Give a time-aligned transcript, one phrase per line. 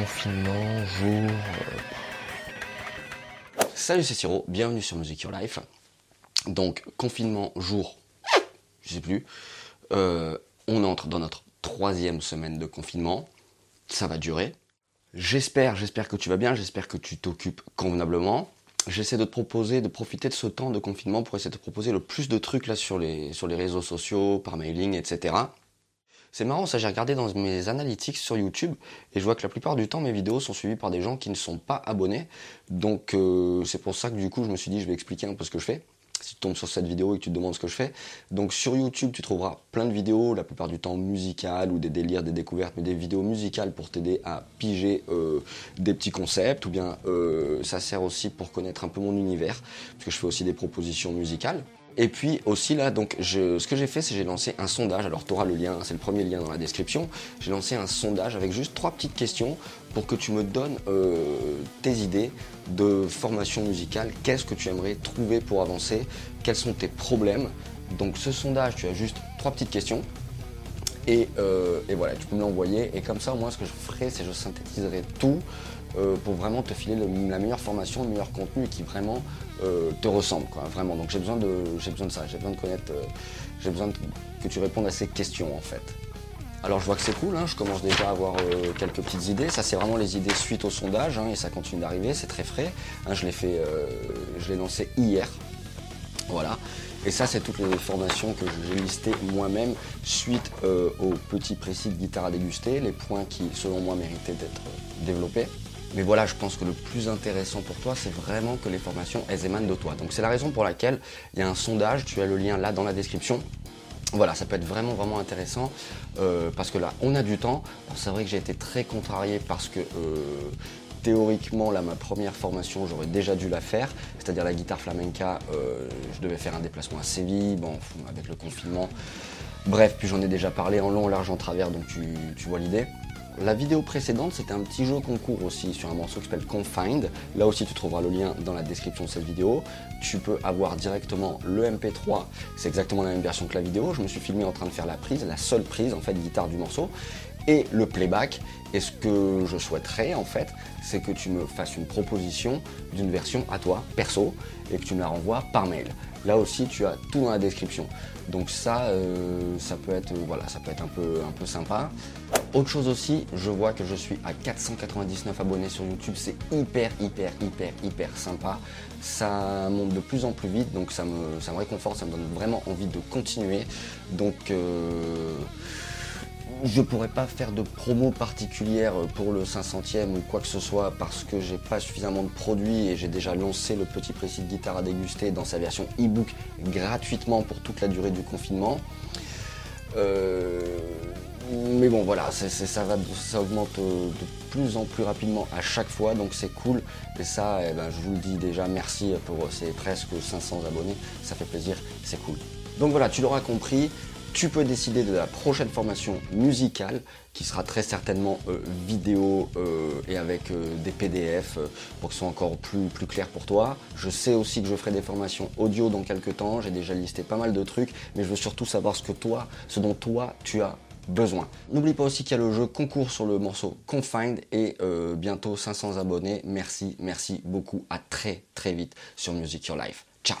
[0.00, 1.30] confinement, jour.
[3.74, 5.58] Salut, c'est Siro, bienvenue sur Music Your Life.
[6.46, 7.96] Donc, confinement, jour,
[8.80, 9.26] je sais plus.
[9.92, 10.38] Euh,
[10.68, 13.28] on entre dans notre troisième semaine de confinement.
[13.88, 14.54] Ça va durer.
[15.14, 18.48] J'espère, j'espère que tu vas bien, j'espère que tu t'occupes convenablement.
[18.86, 21.62] J'essaie de te proposer, de profiter de ce temps de confinement pour essayer de te
[21.62, 25.34] proposer le plus de trucs sur les, sur les réseaux sociaux, par mailing, etc.
[26.32, 28.74] C'est marrant, ça j'ai regardé dans mes analytics sur YouTube
[29.14, 31.16] et je vois que la plupart du temps mes vidéos sont suivies par des gens
[31.16, 32.28] qui ne sont pas abonnés.
[32.70, 35.26] Donc euh, c'est pour ça que du coup je me suis dit je vais expliquer
[35.26, 35.82] un peu ce que je fais.
[36.20, 37.92] Si tu tombes sur cette vidéo et que tu te demandes ce que je fais.
[38.30, 41.90] Donc sur YouTube tu trouveras plein de vidéos, la plupart du temps musicales ou des
[41.90, 45.40] délires, des découvertes, mais des vidéos musicales pour t'aider à piger euh,
[45.78, 49.60] des petits concepts ou bien euh, ça sert aussi pour connaître un peu mon univers
[49.92, 51.64] parce que je fais aussi des propositions musicales.
[52.00, 55.04] Et puis aussi là, donc ce que j'ai fait, c'est j'ai lancé un sondage.
[55.04, 57.08] Alors tu auras le lien, c'est le premier lien dans la description.
[57.40, 59.56] J'ai lancé un sondage avec juste trois petites questions
[59.94, 62.30] pour que tu me donnes euh, tes idées
[62.68, 64.12] de formation musicale.
[64.22, 66.06] Qu'est-ce que tu aimerais trouver pour avancer?
[66.44, 67.48] Quels sont tes problèmes?
[67.98, 70.02] Donc ce sondage, tu as juste trois petites questions.
[71.08, 72.90] Et, euh, et voilà, tu peux me l'envoyer.
[72.94, 75.40] Et comme ça, moi, ce que je ferai, c'est que je synthétiserai tout
[75.96, 79.22] euh, pour vraiment te filer la meilleure formation, le meilleur contenu qui vraiment
[79.64, 80.96] euh, te ressemble, vraiment.
[80.96, 82.92] Donc j'ai besoin de, besoin de ça, j'ai besoin de connaître,
[83.58, 83.88] j'ai besoin
[84.42, 85.80] que tu répondes à ces questions en fait.
[86.62, 88.36] Alors je vois que c'est cool, hein, je commence déjà à avoir
[88.78, 89.48] quelques petites idées.
[89.48, 92.44] Ça c'est vraiment les idées suite au sondage hein, et ça continue d'arriver, c'est très
[92.44, 92.70] frais.
[93.06, 93.62] Hein, je l'ai fait,
[94.38, 95.26] je l'ai lancé hier,
[96.28, 96.58] voilà.
[97.08, 99.72] Et ça, c'est toutes les formations que j'ai listées moi-même
[100.04, 104.60] suite au petit précis de guitare à déguster, les points qui, selon moi, méritaient d'être
[105.06, 105.46] développés.
[105.94, 109.24] Mais voilà, je pense que le plus intéressant pour toi, c'est vraiment que les formations,
[109.30, 109.94] elles émanent de toi.
[109.94, 111.00] Donc c'est la raison pour laquelle
[111.32, 113.42] il y a un sondage, tu as le lien là dans la description.
[114.12, 115.72] Voilà, ça peut être vraiment vraiment intéressant
[116.18, 117.62] euh, parce que là, on a du temps.
[117.96, 120.50] C'est vrai que j'ai été très contrarié parce que euh,
[121.08, 125.38] théoriquement, là, ma première formation, j'aurais déjà dû la faire, c'est-à-dire la guitare flamenca.
[125.54, 127.56] Euh, je devais faire un déplacement à Séville,
[128.10, 128.90] avec le confinement.
[129.64, 132.86] Bref, puis j'en ai déjà parlé en long, large, en travers, donc tu vois l'idée.
[133.44, 137.08] La vidéo précédente, c'était un petit jeu concours aussi sur un morceau qui s'appelle Confined.
[137.36, 139.62] Là aussi, tu trouveras le lien dans la description de cette vidéo.
[140.02, 142.24] Tu peux avoir directement le MP3.
[142.56, 143.94] C'est exactement la même version que la vidéo.
[143.94, 146.14] Je me suis filmé en train de faire la prise, la seule prise en fait
[146.14, 146.90] guitare du morceau
[147.46, 148.40] et le playback.
[148.74, 150.48] Et ce que je souhaiterais en fait,
[150.82, 152.60] c'est que tu me fasses une proposition
[152.92, 154.34] d'une version à toi, perso,
[154.72, 155.86] et que tu me la renvoies par mail.
[156.24, 157.86] Là aussi, tu as tout dans la description.
[158.28, 161.90] Donc ça, euh, ça peut être, voilà, ça peut être un peu, un peu sympa.
[162.54, 166.14] Autre chose aussi, je vois que je suis à 499 abonnés sur YouTube.
[166.16, 168.58] C'est hyper, hyper, hyper, hyper sympa.
[169.02, 172.12] Ça monte de plus en plus vite, donc ça me, ça me réconforte, ça me
[172.12, 173.66] donne vraiment envie de continuer.
[174.12, 175.36] Donc euh,
[176.64, 180.92] je pourrais pas faire de promo particulière pour le 500e ou quoi que ce soit
[180.98, 184.48] parce que j'ai pas suffisamment de produits et j'ai déjà lancé le petit précis de
[184.48, 188.80] guitare à déguster dans sa version e-book gratuitement pour toute la durée du confinement.
[189.96, 190.60] Euh,
[191.50, 196.14] mais bon voilà, ça, va, ça augmente de plus en plus rapidement à chaque fois,
[196.14, 196.82] donc c'est cool.
[197.18, 200.96] Et ça, eh ben, je vous le dis déjà, merci pour ces presque 500 abonnés,
[201.22, 202.36] ça fait plaisir, c'est cool.
[202.78, 203.90] Donc voilà, tu l'auras compris,
[204.32, 207.00] tu peux décider de la prochaine formation musicale
[207.32, 211.58] qui sera très certainement euh, vidéo euh, et avec euh, des PDF
[212.00, 213.76] pour que ce soit encore plus, plus clair pour toi.
[213.96, 216.60] Je sais aussi que je ferai des formations audio dans quelques temps.
[216.60, 219.48] J'ai déjà listé pas mal de trucs, mais je veux surtout savoir ce que toi,
[219.66, 220.76] ce dont toi tu as
[221.08, 221.48] besoin.
[221.72, 224.76] N'oublie pas aussi qu'il y a le jeu concours sur le morceau Confined et
[225.16, 226.42] bientôt 500 abonnés.
[226.44, 227.84] Merci, merci beaucoup.
[227.90, 230.04] À très très vite sur Music Your Life.
[230.22, 230.38] Ciao